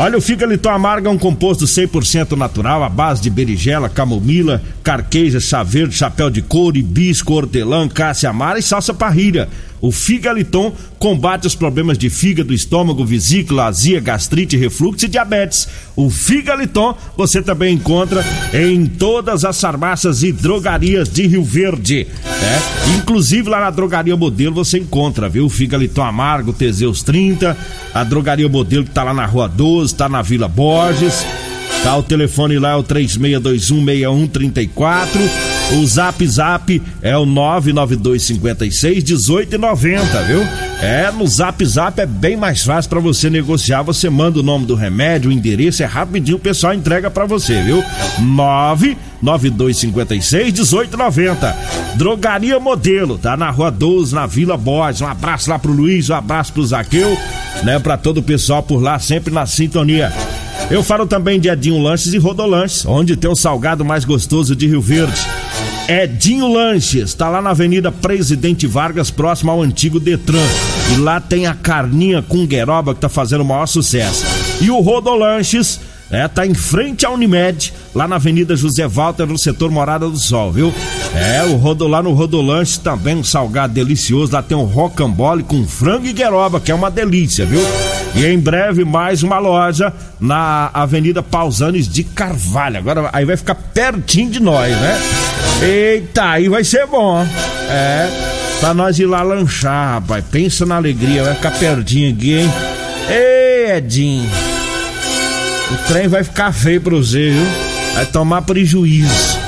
Olha, 0.00 0.16
o 0.16 0.20
Figaliton 0.20 0.70
Amargo 0.70 1.08
é 1.08 1.10
um 1.10 1.18
composto 1.18 1.64
100% 1.64 2.36
natural, 2.36 2.84
à 2.84 2.88
base 2.88 3.20
de 3.20 3.28
berigela, 3.28 3.88
camomila, 3.88 4.62
carqueja, 4.80 5.40
chá 5.40 5.64
verde, 5.64 5.94
chapéu 5.96 6.30
de 6.30 6.40
couro, 6.40 6.76
hibisco, 6.76 7.34
hortelã, 7.34 7.88
cássia 7.88 8.30
amara 8.30 8.60
e 8.60 8.62
salsa 8.62 8.94
parrilha. 8.94 9.48
O 9.80 9.92
Figaliton 9.92 10.72
combate 10.98 11.46
os 11.46 11.54
problemas 11.54 11.96
de 11.96 12.10
fígado, 12.10 12.52
estômago, 12.52 13.04
vesícula, 13.04 13.66
azia, 13.66 14.00
gastrite, 14.00 14.56
refluxo 14.56 15.04
e 15.04 15.08
diabetes. 15.08 15.68
O 15.94 16.10
Figaliton 16.10 16.96
você 17.16 17.40
também 17.40 17.74
encontra 17.74 18.24
em 18.52 18.86
todas 18.86 19.44
as 19.44 19.60
farmácias 19.60 20.22
e 20.22 20.32
drogarias 20.32 21.08
de 21.08 21.26
Rio 21.26 21.44
Verde. 21.44 22.06
Né? 22.24 22.62
Inclusive 22.96 23.48
lá 23.48 23.60
na 23.60 23.70
Drogaria 23.70 24.16
Modelo 24.16 24.54
você 24.54 24.78
encontra, 24.78 25.28
viu? 25.28 25.46
O 25.46 25.50
Figaliton 25.50 26.02
Amargo, 26.02 26.52
Teseus 26.52 27.02
30. 27.02 27.56
A 27.94 28.04
Drogaria 28.04 28.48
Modelo 28.48 28.84
que 28.84 28.90
tá 28.90 29.04
lá 29.04 29.14
na 29.14 29.26
Rua 29.26 29.48
12, 29.48 29.94
tá 29.94 30.08
na 30.08 30.22
Vila 30.22 30.48
Borges. 30.48 31.24
Tá, 31.82 31.96
o 31.96 32.02
telefone 32.02 32.58
lá 32.58 32.72
é 32.72 32.76
o 32.76 32.82
36216134 32.82 35.57
O 35.70 35.86
Zap 35.86 36.26
Zap 36.26 36.82
é 37.02 37.14
o 37.14 37.26
99256 37.26 39.04
1890, 39.04 40.22
viu? 40.22 40.40
É, 40.80 41.12
no 41.12 41.26
Zap 41.26 41.62
Zap 41.62 42.00
é 42.00 42.06
bem 42.06 42.38
mais 42.38 42.64
fácil 42.64 42.88
para 42.88 43.00
você 43.00 43.28
negociar. 43.28 43.82
Você 43.82 44.08
manda 44.08 44.40
o 44.40 44.42
nome 44.42 44.64
do 44.64 44.74
remédio, 44.74 45.28
o 45.28 45.32
endereço, 45.32 45.82
é 45.82 45.86
rapidinho, 45.86 46.38
o 46.38 46.40
pessoal 46.40 46.72
entrega 46.72 47.10
para 47.10 47.26
você, 47.26 47.60
viu? 47.60 47.84
99256 48.18 50.54
1890. 50.54 51.54
Drogaria 51.96 52.58
Modelo, 52.58 53.18
tá 53.18 53.36
na 53.36 53.50
Rua 53.50 53.70
12, 53.70 54.14
na 54.14 54.26
Vila 54.26 54.56
Borges. 54.56 55.02
Um 55.02 55.06
abraço 55.06 55.50
lá 55.50 55.58
pro 55.58 55.70
Luiz, 55.70 56.08
um 56.08 56.14
abraço 56.14 56.54
pro 56.54 56.64
Zaqueu, 56.64 57.14
né? 57.62 57.78
Pra 57.78 57.98
todo 57.98 58.16
o 58.18 58.22
pessoal 58.22 58.62
por 58.62 58.80
lá, 58.80 58.98
sempre 58.98 59.34
na 59.34 59.44
sintonia. 59.44 60.10
Eu 60.70 60.82
falo 60.82 61.06
também 61.06 61.38
de 61.38 61.50
Edinho 61.50 61.82
Lanches 61.82 62.14
e 62.14 62.18
Rodolanches, 62.18 62.86
onde 62.86 63.16
tem 63.16 63.30
o 63.30 63.36
salgado 63.36 63.84
mais 63.84 64.06
gostoso 64.06 64.56
de 64.56 64.66
Rio 64.66 64.80
Verde. 64.80 65.20
Edinho 65.88 66.52
Lanches, 66.52 67.14
tá 67.14 67.30
lá 67.30 67.40
na 67.40 67.48
Avenida 67.48 67.90
Presidente 67.90 68.66
Vargas, 68.66 69.10
próximo 69.10 69.50
ao 69.50 69.62
antigo 69.62 69.98
Detran. 69.98 70.46
E 70.92 70.98
lá 70.98 71.18
tem 71.18 71.46
a 71.46 71.54
carninha 71.54 72.20
com 72.20 72.46
gueroba 72.46 72.94
que 72.94 73.00
tá 73.00 73.08
fazendo 73.08 73.40
o 73.40 73.44
maior 73.46 73.64
sucesso. 73.64 74.26
E 74.60 74.70
o 74.70 74.80
Rodolanches, 74.80 75.80
é, 76.10 76.28
tá 76.28 76.46
em 76.46 76.52
frente 76.52 77.06
à 77.06 77.10
Unimed, 77.10 77.72
lá 77.94 78.06
na 78.06 78.16
Avenida 78.16 78.54
José 78.54 78.86
Walter, 78.86 79.24
no 79.24 79.38
setor 79.38 79.70
Morada 79.70 80.06
do 80.06 80.18
Sol, 80.18 80.52
viu? 80.52 80.74
É, 81.14 81.42
o 81.44 81.56
Rodo, 81.56 81.88
lá 81.88 82.02
no 82.02 82.12
Rodolanches 82.12 82.76
também 82.76 83.16
um 83.16 83.24
salgado 83.24 83.72
delicioso, 83.72 84.34
lá 84.34 84.42
tem 84.42 84.58
um 84.58 84.64
rocambole 84.64 85.42
com 85.42 85.66
frango 85.66 86.04
e 86.04 86.12
gueroba, 86.12 86.60
que 86.60 86.70
é 86.70 86.74
uma 86.74 86.90
delícia, 86.90 87.46
viu? 87.46 87.62
E 88.14 88.26
em 88.26 88.38
breve 88.38 88.84
mais 88.84 89.22
uma 89.22 89.38
loja 89.38 89.90
na 90.20 90.70
Avenida 90.74 91.22
Pausanes 91.22 91.88
de 91.88 92.04
Carvalho. 92.04 92.76
Agora 92.76 93.08
aí 93.10 93.24
vai 93.24 93.38
ficar 93.38 93.54
pertinho 93.54 94.30
de 94.30 94.40
nós, 94.40 94.70
né? 94.70 94.98
Eita, 95.62 96.30
aí 96.30 96.48
vai 96.48 96.64
ser 96.64 96.86
bom. 96.86 97.26
É, 97.70 98.08
pra 98.60 98.72
nós 98.72 98.98
ir 98.98 99.06
lá 99.06 99.22
lanchar, 99.22 100.00
rapaz. 100.00 100.24
Pensa 100.30 100.64
na 100.64 100.76
alegria, 100.76 101.24
vai 101.24 101.34
ficar 101.34 101.50
pertinho 101.52 102.14
aqui, 102.14 102.34
hein? 102.34 102.52
Ei, 103.08 103.76
Edinho. 103.76 104.30
O 105.70 105.76
trem 105.88 106.08
vai 106.08 106.24
ficar 106.24 106.52
feio 106.52 106.80
pra 106.80 106.96
você, 106.96 107.30
viu? 107.30 107.46
Vai 107.94 108.06
tomar 108.06 108.42
prejuízo. 108.42 109.38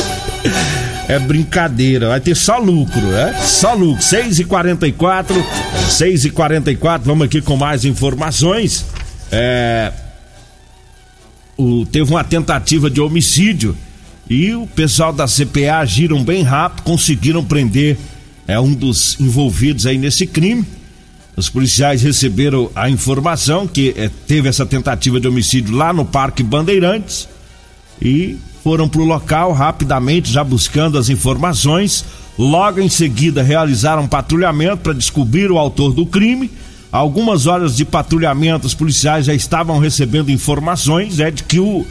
é 1.08 1.18
brincadeira, 1.18 2.08
vai 2.08 2.20
ter 2.20 2.34
só 2.34 2.58
lucro, 2.58 3.00
né? 3.00 3.40
Só 3.44 3.74
lucro. 3.74 4.02
6 4.02 4.40
e 4.40 4.44
44 4.44 5.46
6 5.88 6.24
e 6.26 6.30
44 6.30 7.06
vamos 7.06 7.26
aqui 7.26 7.40
com 7.40 7.56
mais 7.56 7.84
informações. 7.84 8.84
É. 9.30 9.92
O, 11.56 11.84
teve 11.86 12.10
uma 12.10 12.24
tentativa 12.24 12.90
de 12.90 13.00
homicídio 13.00 13.76
e 14.30 14.54
o 14.54 14.64
pessoal 14.64 15.12
da 15.12 15.26
CPA 15.26 15.78
agiram 15.78 16.22
bem 16.22 16.44
rápido, 16.44 16.84
conseguiram 16.84 17.44
prender 17.44 17.98
é, 18.46 18.60
um 18.60 18.72
dos 18.72 19.18
envolvidos 19.18 19.86
aí 19.86 19.98
nesse 19.98 20.24
crime. 20.24 20.64
Os 21.36 21.48
policiais 21.48 22.00
receberam 22.02 22.70
a 22.76 22.88
informação 22.88 23.66
que 23.66 23.92
é, 23.96 24.08
teve 24.28 24.48
essa 24.48 24.64
tentativa 24.64 25.18
de 25.18 25.26
homicídio 25.26 25.74
lá 25.74 25.92
no 25.92 26.04
Parque 26.04 26.44
Bandeirantes 26.44 27.28
e 28.00 28.38
foram 28.62 28.88
para 28.88 29.00
o 29.00 29.04
local 29.04 29.52
rapidamente, 29.52 30.30
já 30.30 30.44
buscando 30.44 30.96
as 30.96 31.08
informações. 31.08 32.04
Logo 32.38 32.80
em 32.80 32.88
seguida, 32.88 33.42
realizaram 33.42 34.04
um 34.04 34.08
patrulhamento 34.08 34.78
para 34.78 34.92
descobrir 34.92 35.50
o 35.50 35.58
autor 35.58 35.92
do 35.92 36.06
crime. 36.06 36.48
Algumas 36.92 37.46
horas 37.46 37.74
de 37.76 37.84
patrulhamento, 37.84 38.66
os 38.66 38.74
policiais 38.74 39.26
já 39.26 39.34
estavam 39.34 39.78
recebendo 39.78 40.30
informações 40.30 41.18
é, 41.18 41.32
de 41.32 41.42
que 41.42 41.58
o, 41.58 41.84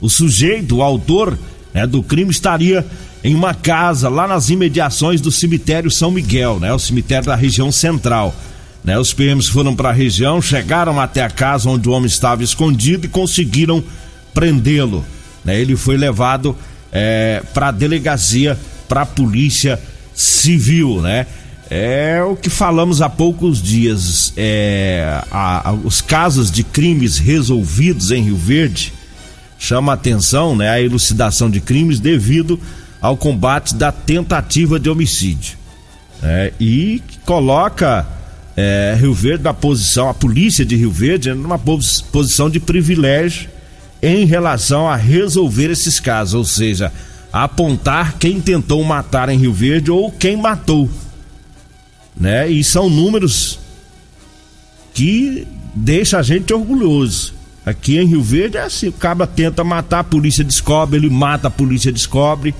o 0.00 0.10
sujeito, 0.10 0.76
o 0.76 0.82
autor, 0.82 1.38
né, 1.76 1.86
do 1.86 2.02
crime 2.02 2.30
estaria 2.30 2.86
em 3.22 3.34
uma 3.34 3.52
casa 3.52 4.08
lá 4.08 4.26
nas 4.26 4.48
imediações 4.48 5.20
do 5.20 5.30
cemitério 5.30 5.90
São 5.90 6.10
Miguel, 6.10 6.58
né, 6.58 6.72
o 6.72 6.78
cemitério 6.78 7.26
da 7.26 7.36
região 7.36 7.70
central. 7.70 8.34
Né, 8.82 8.98
os 8.98 9.12
PMs 9.12 9.48
foram 9.48 9.76
para 9.76 9.90
a 9.90 9.92
região, 9.92 10.40
chegaram 10.40 10.98
até 10.98 11.22
a 11.22 11.28
casa 11.28 11.68
onde 11.68 11.86
o 11.86 11.92
homem 11.92 12.06
estava 12.06 12.42
escondido 12.42 13.04
e 13.04 13.10
conseguiram 13.10 13.84
prendê-lo. 14.32 15.04
Né, 15.44 15.60
ele 15.60 15.76
foi 15.76 15.98
levado 15.98 16.56
é, 16.90 17.42
para 17.52 17.68
a 17.68 17.72
delegacia, 17.72 18.58
para 18.88 19.02
a 19.02 19.06
polícia 19.06 19.78
civil, 20.14 21.02
né? 21.02 21.26
É 21.68 22.22
o 22.22 22.36
que 22.36 22.48
falamos 22.48 23.02
há 23.02 23.10
poucos 23.10 23.60
dias. 23.60 24.32
É, 24.34 25.20
a, 25.30 25.68
a, 25.68 25.72
os 25.72 26.00
casos 26.00 26.50
de 26.50 26.62
crimes 26.62 27.18
resolvidos 27.18 28.12
em 28.12 28.22
Rio 28.22 28.36
Verde 28.36 28.94
chama 29.66 29.92
atenção 29.92 30.54
né, 30.54 30.70
a 30.70 30.80
elucidação 30.80 31.50
de 31.50 31.60
crimes 31.60 31.98
devido 31.98 32.58
ao 33.00 33.16
combate 33.16 33.74
da 33.74 33.90
tentativa 33.90 34.78
de 34.78 34.88
homicídio. 34.88 35.58
É, 36.22 36.52
e 36.58 37.02
coloca 37.24 38.06
é, 38.56 38.96
Rio 38.98 39.12
Verde 39.12 39.42
na 39.42 39.52
posição, 39.52 40.08
a 40.08 40.14
polícia 40.14 40.64
de 40.64 40.76
Rio 40.76 40.90
Verde, 40.90 41.34
numa 41.34 41.58
posição 41.58 42.48
de 42.48 42.60
privilégio 42.60 43.50
em 44.00 44.24
relação 44.24 44.88
a 44.88 44.94
resolver 44.94 45.70
esses 45.70 45.98
casos, 45.98 46.34
ou 46.34 46.44
seja, 46.44 46.92
apontar 47.32 48.14
quem 48.18 48.40
tentou 48.40 48.82
matar 48.84 49.28
em 49.28 49.38
Rio 49.38 49.52
Verde 49.52 49.90
ou 49.90 50.12
quem 50.12 50.36
matou. 50.36 50.88
Né? 52.16 52.48
E 52.48 52.62
são 52.62 52.88
números 52.88 53.58
que 54.94 55.46
deixa 55.74 56.18
a 56.18 56.22
gente 56.22 56.54
orgulhoso. 56.54 57.35
Aqui 57.66 57.98
em 57.98 58.06
Rio 58.06 58.22
Verde 58.22 58.58
é 58.58 58.62
assim, 58.62 58.86
o 58.86 58.92
cabra 58.92 59.26
tenta 59.26 59.64
matar, 59.64 59.98
a 59.98 60.04
polícia 60.04 60.44
descobre, 60.44 61.00
ele 61.00 61.10
mata, 61.10 61.48
a 61.48 61.50
polícia 61.50 61.90
descobre. 61.90 62.54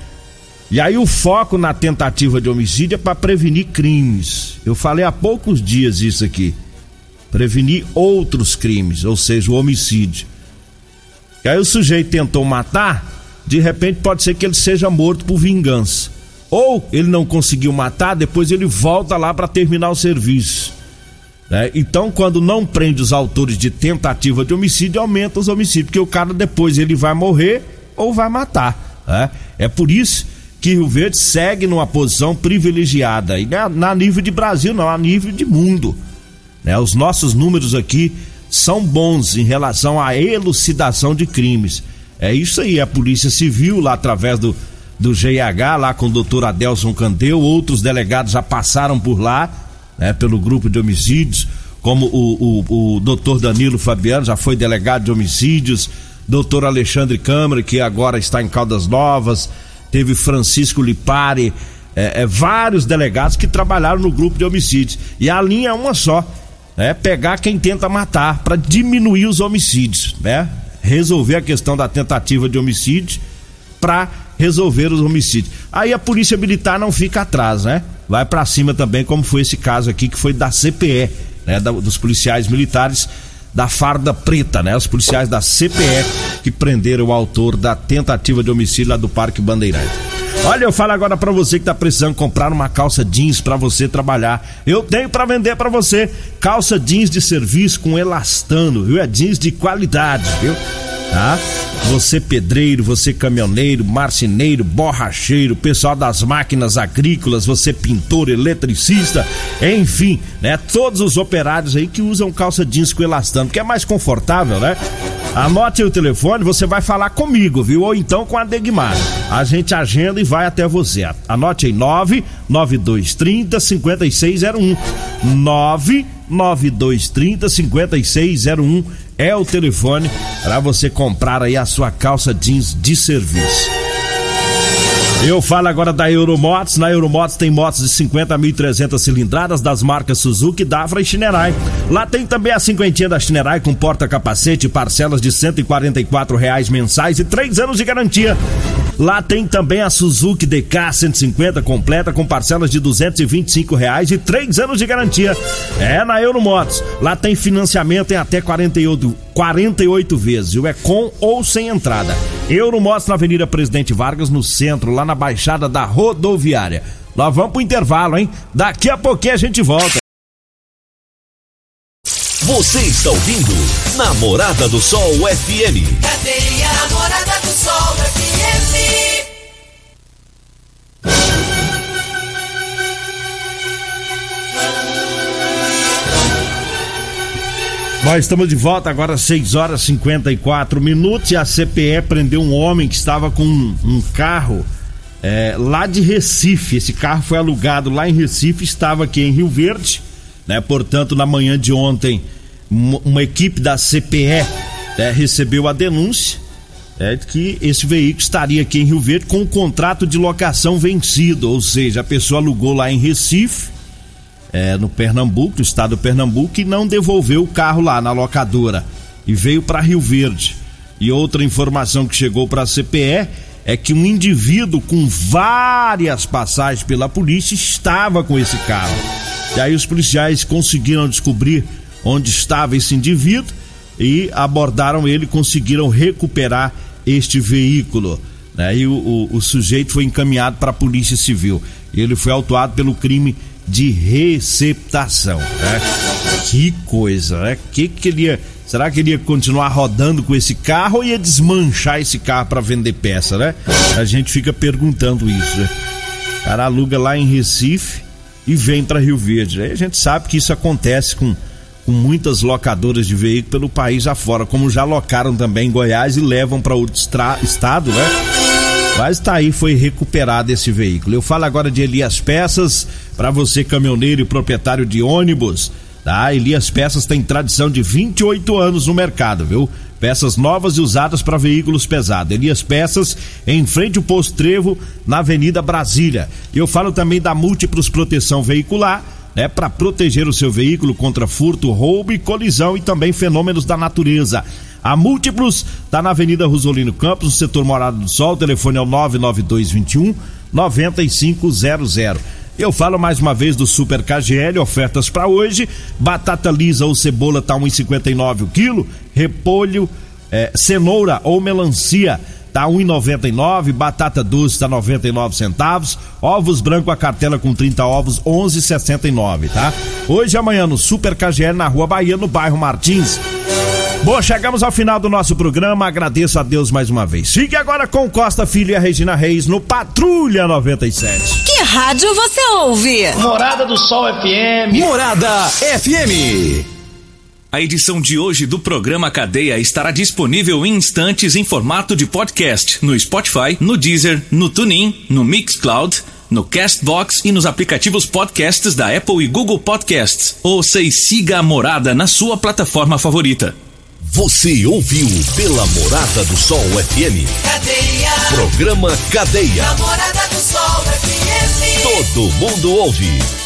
E 0.68 0.80
aí 0.80 0.98
o 0.98 1.06
foco 1.06 1.56
na 1.56 1.72
tentativa 1.72 2.40
de 2.40 2.48
homicídio 2.48 2.96
é 2.96 2.98
para 2.98 3.14
prevenir 3.14 3.66
crimes. 3.66 4.54
Eu 4.66 4.74
falei 4.74 5.04
há 5.04 5.12
poucos 5.12 5.62
dias 5.62 6.00
isso 6.00 6.24
aqui. 6.24 6.52
Prevenir 7.30 7.86
outros 7.94 8.56
crimes, 8.56 9.04
ou 9.04 9.16
seja, 9.16 9.48
o 9.52 9.54
homicídio. 9.54 10.26
E 11.44 11.48
aí 11.48 11.58
o 11.58 11.64
sujeito 11.64 12.10
tentou 12.10 12.44
matar, 12.44 13.06
de 13.46 13.60
repente 13.60 14.00
pode 14.02 14.24
ser 14.24 14.34
que 14.34 14.44
ele 14.44 14.54
seja 14.54 14.90
morto 14.90 15.24
por 15.24 15.38
vingança. 15.38 16.10
Ou 16.50 16.84
ele 16.92 17.08
não 17.08 17.24
conseguiu 17.24 17.72
matar, 17.72 18.16
depois 18.16 18.50
ele 18.50 18.66
volta 18.66 19.16
lá 19.16 19.32
para 19.32 19.46
terminar 19.46 19.90
o 19.90 19.94
serviço. 19.94 20.75
Né? 21.50 21.70
Então, 21.74 22.10
quando 22.10 22.40
não 22.40 22.66
prende 22.66 23.00
os 23.00 23.12
autores 23.12 23.56
de 23.56 23.70
tentativa 23.70 24.44
de 24.44 24.52
homicídio, 24.52 25.00
aumenta 25.00 25.38
os 25.40 25.48
homicídios, 25.48 25.86
porque 25.86 26.00
o 26.00 26.06
cara 26.06 26.34
depois 26.34 26.78
ele 26.78 26.94
vai 26.94 27.14
morrer 27.14 27.62
ou 27.96 28.12
vai 28.12 28.28
matar. 28.28 29.04
Né? 29.06 29.30
É 29.58 29.68
por 29.68 29.90
isso 29.90 30.26
que 30.60 30.70
Rio 30.70 30.88
Verde 30.88 31.16
segue 31.16 31.66
numa 31.66 31.86
posição 31.86 32.34
privilegiada, 32.34 33.38
e 33.38 33.46
é 33.50 33.68
na 33.68 33.94
nível 33.94 34.22
de 34.22 34.30
Brasil, 34.30 34.74
não, 34.74 34.88
a 34.88 34.98
nível 34.98 35.30
de 35.30 35.44
mundo. 35.44 35.96
Né? 36.64 36.76
Os 36.78 36.94
nossos 36.94 37.34
números 37.34 37.74
aqui 37.74 38.12
são 38.50 38.84
bons 38.84 39.36
em 39.36 39.44
relação 39.44 40.00
à 40.00 40.16
elucidação 40.16 41.14
de 41.14 41.26
crimes. 41.26 41.82
É 42.18 42.34
isso 42.34 42.60
aí, 42.60 42.80
a 42.80 42.86
Polícia 42.86 43.30
Civil, 43.30 43.80
lá 43.80 43.92
através 43.92 44.38
do, 44.38 44.56
do 44.98 45.14
GIH, 45.14 45.76
lá 45.76 45.94
com 45.94 46.06
o 46.06 46.10
doutor 46.10 46.44
Adelson 46.44 46.92
Canteu, 46.94 47.40
outros 47.40 47.82
delegados 47.82 48.32
já 48.32 48.42
passaram 48.42 48.98
por 48.98 49.20
lá, 49.20 49.65
né, 49.98 50.12
pelo 50.12 50.38
grupo 50.38 50.68
de 50.68 50.78
homicídios, 50.78 51.48
como 51.80 52.06
o, 52.06 52.64
o, 52.68 52.96
o 52.96 53.00
doutor 53.00 53.40
Danilo 53.40 53.78
Fabiano, 53.78 54.24
já 54.24 54.36
foi 54.36 54.56
delegado 54.56 55.04
de 55.04 55.10
homicídios, 55.10 55.88
doutor 56.26 56.64
Alexandre 56.64 57.18
Câmara, 57.18 57.62
que 57.62 57.80
agora 57.80 58.18
está 58.18 58.42
em 58.42 58.48
Caldas 58.48 58.86
Novas, 58.86 59.48
teve 59.90 60.14
Francisco 60.14 60.82
Lipari, 60.82 61.52
é, 61.94 62.22
é, 62.22 62.26
vários 62.26 62.84
delegados 62.84 63.36
que 63.36 63.46
trabalharam 63.46 64.00
no 64.00 64.10
grupo 64.10 64.36
de 64.36 64.44
homicídios. 64.44 64.98
E 65.18 65.30
a 65.30 65.40
linha 65.40 65.70
é 65.70 65.72
uma 65.72 65.94
só, 65.94 66.26
é 66.76 66.92
pegar 66.92 67.38
quem 67.38 67.58
tenta 67.58 67.88
matar 67.88 68.42
para 68.44 68.56
diminuir 68.56 69.26
os 69.26 69.40
homicídios, 69.40 70.14
né? 70.20 70.48
Resolver 70.82 71.36
a 71.36 71.40
questão 71.40 71.76
da 71.76 71.88
tentativa 71.88 72.48
de 72.48 72.58
homicídio 72.58 73.20
para 73.80 74.08
resolver 74.38 74.92
os 74.92 75.00
homicídios. 75.00 75.54
Aí 75.72 75.92
a 75.92 75.98
polícia 75.98 76.36
militar 76.36 76.78
não 76.78 76.92
fica 76.92 77.22
atrás, 77.22 77.64
né? 77.64 77.82
Vai 78.08 78.24
para 78.24 78.44
cima 78.46 78.72
também, 78.72 79.04
como 79.04 79.22
foi 79.22 79.42
esse 79.42 79.56
caso 79.56 79.90
aqui 79.90 80.08
que 80.08 80.18
foi 80.18 80.32
da 80.32 80.50
CPE, 80.50 81.10
né? 81.44 81.60
Da, 81.60 81.70
dos 81.72 81.98
policiais 81.98 82.48
militares 82.48 83.08
da 83.52 83.68
farda 83.68 84.12
preta, 84.12 84.62
né? 84.62 84.76
Os 84.76 84.86
policiais 84.86 85.28
da 85.28 85.40
CPE 85.40 86.04
que 86.42 86.50
prenderam 86.50 87.06
o 87.06 87.12
autor 87.12 87.56
da 87.56 87.74
tentativa 87.74 88.44
de 88.44 88.50
homicídio 88.50 88.90
lá 88.90 88.96
do 88.96 89.08
Parque 89.08 89.40
Bandeirante. 89.40 89.90
Olha, 90.44 90.64
eu 90.64 90.72
falo 90.72 90.92
agora 90.92 91.16
para 91.16 91.32
você 91.32 91.58
que 91.58 91.64
tá 91.64 91.74
precisando 91.74 92.14
comprar 92.14 92.52
uma 92.52 92.68
calça 92.68 93.04
jeans 93.04 93.40
para 93.40 93.56
você 93.56 93.88
trabalhar. 93.88 94.46
Eu 94.66 94.82
tenho 94.82 95.08
para 95.08 95.24
vender 95.24 95.56
para 95.56 95.68
você 95.68 96.08
calça 96.38 96.78
jeans 96.78 97.10
de 97.10 97.20
serviço 97.20 97.80
com 97.80 97.98
elastano, 97.98 98.84
viu? 98.84 99.00
É 99.00 99.06
jeans 99.06 99.38
de 99.38 99.50
qualidade, 99.50 100.28
viu? 100.40 100.54
Tá? 101.10 101.38
Você 101.90 102.20
pedreiro, 102.20 102.82
você 102.82 103.12
caminhoneiro, 103.12 103.84
marceneiro, 103.84 104.64
borracheiro, 104.64 105.54
pessoal 105.54 105.94
das 105.94 106.22
máquinas 106.22 106.76
agrícolas, 106.76 107.46
você 107.46 107.72
pintor, 107.72 108.28
eletricista, 108.28 109.26
enfim, 109.62 110.20
né? 110.42 110.56
Todos 110.56 111.00
os 111.00 111.16
operários 111.16 111.76
aí 111.76 111.86
que 111.86 112.02
usam 112.02 112.32
calça 112.32 112.64
jeans 112.64 112.92
com 112.92 113.02
elastano, 113.02 113.48
que 113.48 113.60
é 113.60 113.62
mais 113.62 113.84
confortável, 113.84 114.58
né? 114.58 114.76
Anote 115.36 115.82
o 115.82 115.90
telefone, 115.90 116.42
você 116.42 116.66
vai 116.66 116.80
falar 116.80 117.10
comigo, 117.10 117.62
viu? 117.62 117.82
Ou 117.82 117.94
então 117.94 118.24
com 118.24 118.38
a 118.38 118.44
Degmar. 118.44 118.96
A 119.30 119.44
gente 119.44 119.74
agenda 119.74 120.18
e 120.18 120.24
vai 120.24 120.46
até 120.46 120.66
você. 120.66 121.06
Anote 121.28 121.66
aí 121.66 121.74
99230 121.74 123.60
5601. 123.60 124.74
99230 125.22 127.50
5601 127.50 128.82
é 129.18 129.34
o 129.34 129.44
telefone 129.44 130.10
para 130.42 130.60
você 130.60 130.90
comprar 130.90 131.42
aí 131.42 131.56
a 131.56 131.64
sua 131.64 131.90
calça 131.90 132.34
jeans 132.34 132.76
de 132.78 132.94
serviço. 132.94 133.70
Eu 135.26 135.40
falo 135.40 135.66
agora 135.68 135.92
da 135.92 136.10
Euromotos. 136.10 136.76
Na 136.76 136.90
Euromotos 136.90 137.36
tem 137.36 137.50
motos 137.50 137.80
de 137.80 137.88
50.300 137.88 138.98
cilindradas 138.98 139.60
das 139.60 139.82
marcas 139.82 140.18
Suzuki, 140.18 140.64
Davra 140.64 141.00
e 141.00 141.04
Shinerai. 141.04 141.54
Lá 141.90 142.06
tem 142.06 142.26
também 142.26 142.52
a 142.52 142.60
cinquentinha 142.60 143.08
da 143.08 143.18
Shinerai 143.18 143.60
com 143.60 143.74
porta-capacete, 143.74 144.68
parcelas 144.68 145.20
de 145.20 145.30
R$ 145.30 146.36
reais 146.38 146.68
mensais 146.68 147.18
e 147.18 147.24
três 147.24 147.58
anos 147.58 147.78
de 147.78 147.84
garantia. 147.84 148.36
Lá 148.98 149.20
tem 149.20 149.46
também 149.46 149.82
a 149.82 149.90
Suzuki 149.90 150.46
DK 150.46 150.92
150 150.92 151.60
completa 151.62 152.12
com 152.12 152.26
parcelas 152.26 152.70
de 152.70 152.80
225 152.80 153.74
reais 153.74 154.10
e 154.10 154.16
três 154.16 154.58
anos 154.58 154.78
de 154.78 154.86
garantia. 154.86 155.36
É 155.78 156.04
na 156.04 156.20
Euromotos. 156.20 156.82
Lá 157.00 157.14
tem 157.14 157.34
financiamento 157.34 158.12
em 158.12 158.16
até 158.16 158.40
48, 158.40 159.14
48 159.34 160.16
vezes. 160.16 160.54
O 160.54 160.66
é 160.66 160.72
com 160.72 161.12
ou 161.20 161.44
sem 161.44 161.68
entrada. 161.68 162.14
Euromotos 162.48 163.06
na 163.06 163.14
Avenida 163.14 163.46
Presidente 163.46 163.92
Vargas, 163.92 164.30
no 164.30 164.42
centro, 164.42 164.90
lá 164.90 165.04
na 165.04 165.14
Baixada 165.14 165.68
da 165.68 165.84
Rodoviária. 165.84 166.82
Nós 167.14 167.34
vamos 167.34 167.52
pro 167.52 167.60
intervalo, 167.60 168.16
hein? 168.16 168.28
Daqui 168.54 168.88
a 168.88 168.96
pouquinho 168.96 169.34
a 169.34 169.38
gente 169.38 169.62
volta. 169.62 170.05
Você 172.46 172.78
está 172.82 173.10
ouvindo 173.10 173.52
Namorada 173.96 174.68
do 174.68 174.80
Sol 174.80 175.12
FM. 175.14 175.82
Cadê 176.00 176.62
a 176.62 176.72
Namorada 176.74 177.40
do 177.40 177.48
Sol 177.48 177.96
FM? 177.96 178.76
Nós 188.04 188.24
estamos 188.24 188.48
de 188.48 188.54
volta 188.54 188.90
agora 188.90 189.18
6 189.18 189.56
horas 189.56 189.82
e 189.82 189.86
54 189.86 190.80
minutos 190.80 191.32
e 191.32 191.36
a 191.36 191.44
CPE 191.44 192.02
prendeu 192.08 192.40
um 192.40 192.54
homem 192.54 192.86
que 192.86 192.94
estava 192.94 193.28
com 193.28 193.42
um, 193.42 193.76
um 193.82 194.00
carro 194.14 194.64
é, 195.20 195.56
lá 195.58 195.88
de 195.88 196.00
Recife. 196.00 196.76
Esse 196.76 196.92
carro 196.92 197.22
foi 197.22 197.38
alugado 197.38 197.90
lá 197.90 198.08
em 198.08 198.14
Recife, 198.14 198.62
estava 198.62 199.02
aqui 199.02 199.22
em 199.22 199.32
Rio 199.32 199.48
Verde, 199.48 200.00
né? 200.46 200.60
Portanto, 200.60 201.16
na 201.16 201.26
manhã 201.26 201.58
de 201.58 201.72
ontem, 201.72 202.22
uma 202.70 203.22
equipe 203.22 203.60
da 203.60 203.76
CPE 203.76 204.44
né, 204.98 205.10
recebeu 205.10 205.68
a 205.68 205.72
denúncia 205.72 206.38
é, 206.98 207.14
de 207.14 207.26
que 207.26 207.58
esse 207.60 207.86
veículo 207.86 208.20
estaria 208.20 208.62
aqui 208.62 208.80
em 208.80 208.84
Rio 208.84 209.00
Verde 209.00 209.26
com 209.26 209.42
o 209.42 209.46
contrato 209.46 210.06
de 210.06 210.16
locação 210.16 210.78
vencido, 210.78 211.50
ou 211.50 211.60
seja, 211.60 212.00
a 212.00 212.04
pessoa 212.04 212.40
alugou 212.40 212.72
lá 212.72 212.90
em 212.90 212.98
Recife 212.98 213.68
é, 214.52 214.76
no 214.76 214.88
Pernambuco, 214.88 215.56
no 215.58 215.62
estado 215.62 215.90
do 215.90 215.98
Pernambuco, 215.98 216.60
e 216.60 216.64
não 216.64 216.86
devolveu 216.86 217.42
o 217.42 217.46
carro 217.46 217.82
lá 217.82 218.00
na 218.00 218.12
locadora 218.12 218.84
e 219.26 219.34
veio 219.34 219.60
para 219.60 219.80
Rio 219.80 220.00
Verde. 220.00 220.56
E 220.98 221.12
outra 221.12 221.44
informação 221.44 222.06
que 222.06 222.16
chegou 222.16 222.48
para 222.48 222.62
a 222.62 222.66
CPE 222.66 223.28
é 223.66 223.76
que 223.76 223.92
um 223.92 224.06
indivíduo 224.06 224.80
com 224.80 225.06
várias 225.06 226.24
passagens 226.24 226.84
pela 226.84 227.08
polícia 227.08 227.54
estava 227.54 228.24
com 228.24 228.38
esse 228.38 228.56
carro. 228.58 228.96
E 229.56 229.60
aí 229.60 229.74
os 229.74 229.84
policiais 229.84 230.44
conseguiram 230.44 231.08
descobrir 231.08 231.64
onde 232.06 232.30
estava 232.30 232.76
esse 232.76 232.94
indivíduo 232.94 233.52
e 233.98 234.30
abordaram 234.32 235.08
ele, 235.08 235.26
conseguiram 235.26 235.88
recuperar 235.88 236.72
este 237.04 237.40
veículo. 237.40 238.20
Né? 238.54 238.78
E 238.78 238.86
o, 238.86 238.92
o, 238.92 239.36
o 239.36 239.42
sujeito 239.42 239.92
foi 239.92 240.04
encaminhado 240.04 240.56
para 240.58 240.70
a 240.70 240.74
Polícia 240.74 241.16
Civil. 241.16 241.60
Ele 241.92 242.14
foi 242.14 242.30
autuado 242.30 242.74
pelo 242.74 242.94
crime 242.94 243.34
de 243.66 243.90
receptação. 243.90 245.38
Né? 245.38 245.80
Que 246.48 246.70
coisa, 246.84 247.42
né? 247.42 247.58
Que 247.72 247.88
que 247.88 248.08
ele 248.08 248.22
ia, 248.22 248.40
será 248.66 248.88
que 248.88 249.00
ele 249.00 249.10
ia 249.10 249.18
continuar 249.18 249.68
rodando 249.68 250.22
com 250.22 250.34
esse 250.34 250.54
carro 250.54 250.98
ou 250.98 251.04
ia 251.04 251.18
desmanchar 251.18 252.00
esse 252.00 252.20
carro 252.20 252.46
para 252.46 252.60
vender 252.60 252.92
peça, 252.92 253.36
né? 253.36 253.54
A 253.96 254.04
gente 254.04 254.30
fica 254.30 254.52
perguntando 254.52 255.28
isso, 255.28 255.56
né? 255.58 255.68
O 256.40 256.44
cara 256.44 256.66
aluga 256.66 256.96
lá 256.98 257.18
em 257.18 257.26
Recife 257.26 258.02
e 258.46 258.54
vem 258.54 258.84
para 258.84 259.00
Rio 259.00 259.16
Verde. 259.16 259.60
Aí 259.60 259.72
a 259.72 259.76
gente 259.76 259.96
sabe 259.96 260.28
que 260.28 260.36
isso 260.36 260.52
acontece 260.52 261.16
com, 261.16 261.34
com 261.86 261.92
muitas 261.92 262.42
locadoras 262.42 263.06
de 263.06 263.14
veículos 263.14 263.50
pelo 263.52 263.68
país 263.68 264.08
afora, 264.08 264.44
como 264.44 264.68
já 264.68 264.82
locaram 264.82 265.36
também 265.36 265.68
em 265.68 265.70
Goiás 265.70 266.16
e 266.16 266.20
levam 266.20 266.60
para 266.60 266.74
outro 266.74 267.00
estado, 267.42 267.92
né? 267.92 268.04
Mas 268.98 269.20
tá 269.20 269.34
aí, 269.34 269.52
foi 269.52 269.74
recuperado 269.74 270.50
esse 270.50 270.72
veículo. 270.72 271.14
Eu 271.14 271.22
falo 271.22 271.44
agora 271.44 271.70
de 271.70 271.82
Elias 271.82 272.18
Peças, 272.18 272.88
para 273.16 273.30
você 273.30 273.62
caminhoneiro 273.62 274.22
e 274.22 274.24
proprietário 274.24 274.84
de 274.84 275.00
ônibus, 275.00 275.70
tá? 276.02 276.34
Elias 276.34 276.70
Peças 276.70 277.06
tem 277.06 277.22
tradição 277.22 277.70
de 277.70 277.82
28 277.82 278.58
anos 278.58 278.88
no 278.88 278.94
mercado, 278.94 279.44
viu? 279.44 279.70
Peças 280.00 280.36
novas 280.36 280.78
e 280.78 280.80
usadas 280.80 281.22
para 281.22 281.38
veículos 281.38 281.86
pesados. 281.86 282.32
Elias 282.32 282.62
Peças, 282.62 283.16
em 283.46 283.64
frente 283.64 283.98
ao 283.98 284.02
Posto 284.02 284.34
Trevo, 284.34 284.76
na 285.06 285.18
Avenida 285.18 285.62
Brasília. 285.62 286.28
Eu 286.52 286.66
falo 286.66 286.90
também 286.90 287.20
da 287.20 287.34
Múltiplos 287.34 287.88
Proteção 287.88 288.42
Veicular, 288.42 289.04
né, 289.36 289.46
para 289.48 289.68
proteger 289.68 290.26
o 290.26 290.32
seu 290.32 290.50
veículo 290.50 290.94
contra 290.94 291.26
furto, 291.26 291.70
roubo 291.70 292.10
e 292.10 292.18
colisão 292.18 292.74
e 292.74 292.80
também 292.80 293.12
fenômenos 293.12 293.66
da 293.66 293.76
natureza. 293.76 294.42
A 294.82 294.96
Múltiplos 294.96 295.66
está 295.84 296.00
na 296.00 296.10
Avenida 296.10 296.46
Rosolino 296.46 296.92
Campos, 296.92 297.26
no 297.26 297.30
setor 297.34 297.62
Morada 297.62 297.98
do 297.98 298.08
Sol. 298.08 298.32
O 298.32 298.36
telefone 298.36 298.78
é 298.78 298.80
o 298.80 298.86
99221 298.86 300.14
9500. 300.50 301.64
Eu 302.58 302.72
falo 302.72 302.98
mais 302.98 303.20
uma 303.20 303.34
vez 303.34 303.54
do 303.54 303.66
Super 303.66 304.02
KGL, 304.02 304.58
ofertas 304.58 305.10
para 305.10 305.26
hoje. 305.26 305.68
Batata 305.98 306.50
lisa 306.50 306.86
ou 306.86 306.94
cebola 306.94 307.42
tá 307.42 307.54
1,59 307.54 308.42
o 308.42 308.46
quilo. 308.46 308.86
Repolho, 309.12 309.86
é, 310.30 310.50
cenoura 310.54 311.20
ou 311.22 311.40
melancia 311.40 312.18
tá 312.56 312.66
1,99, 312.66 313.70
batata 313.70 314.24
doce 314.24 314.58
tá 314.58 314.66
99 314.66 315.36
centavos, 315.36 315.98
ovos 316.22 316.62
branco 316.62 316.90
a 316.90 316.96
cartela 316.96 317.38
com 317.38 317.54
30 317.54 317.84
ovos 317.84 318.18
11,69, 318.20 319.50
tá? 319.50 319.74
Hoje 320.08 320.36
e 320.36 320.38
amanhã 320.38 320.66
no 320.66 320.78
Super 320.78 321.14
KGL 321.14 321.52
na 321.52 321.68
Rua 321.68 321.86
Bahia, 321.86 322.16
no 322.16 322.26
bairro 322.26 322.56
Martins. 322.56 323.20
Bom, 324.04 324.22
chegamos 324.22 324.62
ao 324.62 324.72
final 324.72 324.98
do 324.98 325.10
nosso 325.10 325.36
programa. 325.36 325.86
Agradeço 325.86 326.38
a 326.38 326.42
Deus 326.42 326.70
mais 326.70 326.88
uma 326.88 327.04
vez. 327.04 327.30
Fique 327.30 327.56
agora 327.56 327.86
com 327.86 328.08
Costa 328.08 328.46
Filho 328.46 328.70
e 328.70 328.74
a 328.74 328.80
Regina 328.80 329.14
Reis 329.14 329.46
no 329.46 329.60
Patrulha 329.60 330.48
97. 330.48 331.42
Que 331.42 331.62
rádio 331.62 332.14
você 332.14 332.40
ouve? 332.54 333.12
Morada 333.16 333.66
do 333.66 333.76
Sol 333.76 334.06
FM. 334.14 334.78
Morada 334.78 335.28
FM. 335.50 336.75
A 337.56 337.62
edição 337.62 338.02
de 338.02 338.18
hoje 338.18 338.44
do 338.44 338.58
programa 338.58 339.10
Cadeia 339.10 339.58
estará 339.58 339.90
disponível 339.90 340.66
em 340.66 340.74
instantes 340.74 341.34
em 341.34 341.42
formato 341.42 341.96
de 341.96 342.04
podcast 342.04 342.80
no 342.82 343.00
Spotify, 343.00 343.56
no 343.58 343.78
Deezer, 343.78 344.22
no 344.30 344.50
TuneIn, 344.50 345.06
no 345.08 345.24
Mixcloud, 345.24 346.02
no 346.28 346.44
Castbox 346.44 347.22
e 347.24 347.32
nos 347.32 347.46
aplicativos 347.46 348.04
podcasts 348.04 348.74
da 348.74 348.94
Apple 348.94 349.24
e 349.24 349.26
Google 349.26 349.58
Podcasts. 349.58 350.36
Ouça 350.42 350.82
e 350.82 350.92
siga 350.92 351.38
a 351.38 351.42
Morada 351.42 351.94
na 351.94 352.06
sua 352.06 352.36
plataforma 352.36 352.98
favorita. 352.98 353.56
Você 354.02 354.66
ouviu 354.66 355.08
pela 355.34 355.66
Morada 355.68 356.26
do 356.26 356.36
Sol 356.36 356.60
FM. 356.60 357.24
Cadeia. 357.42 358.10
Programa 358.34 358.94
Cadeia. 359.10 359.62
Namorada 359.62 360.28
do 360.28 360.40
Sol 360.42 360.84
FM. 360.84 361.82
Todo 361.82 362.32
mundo 362.32 362.70
ouve. 362.70 363.45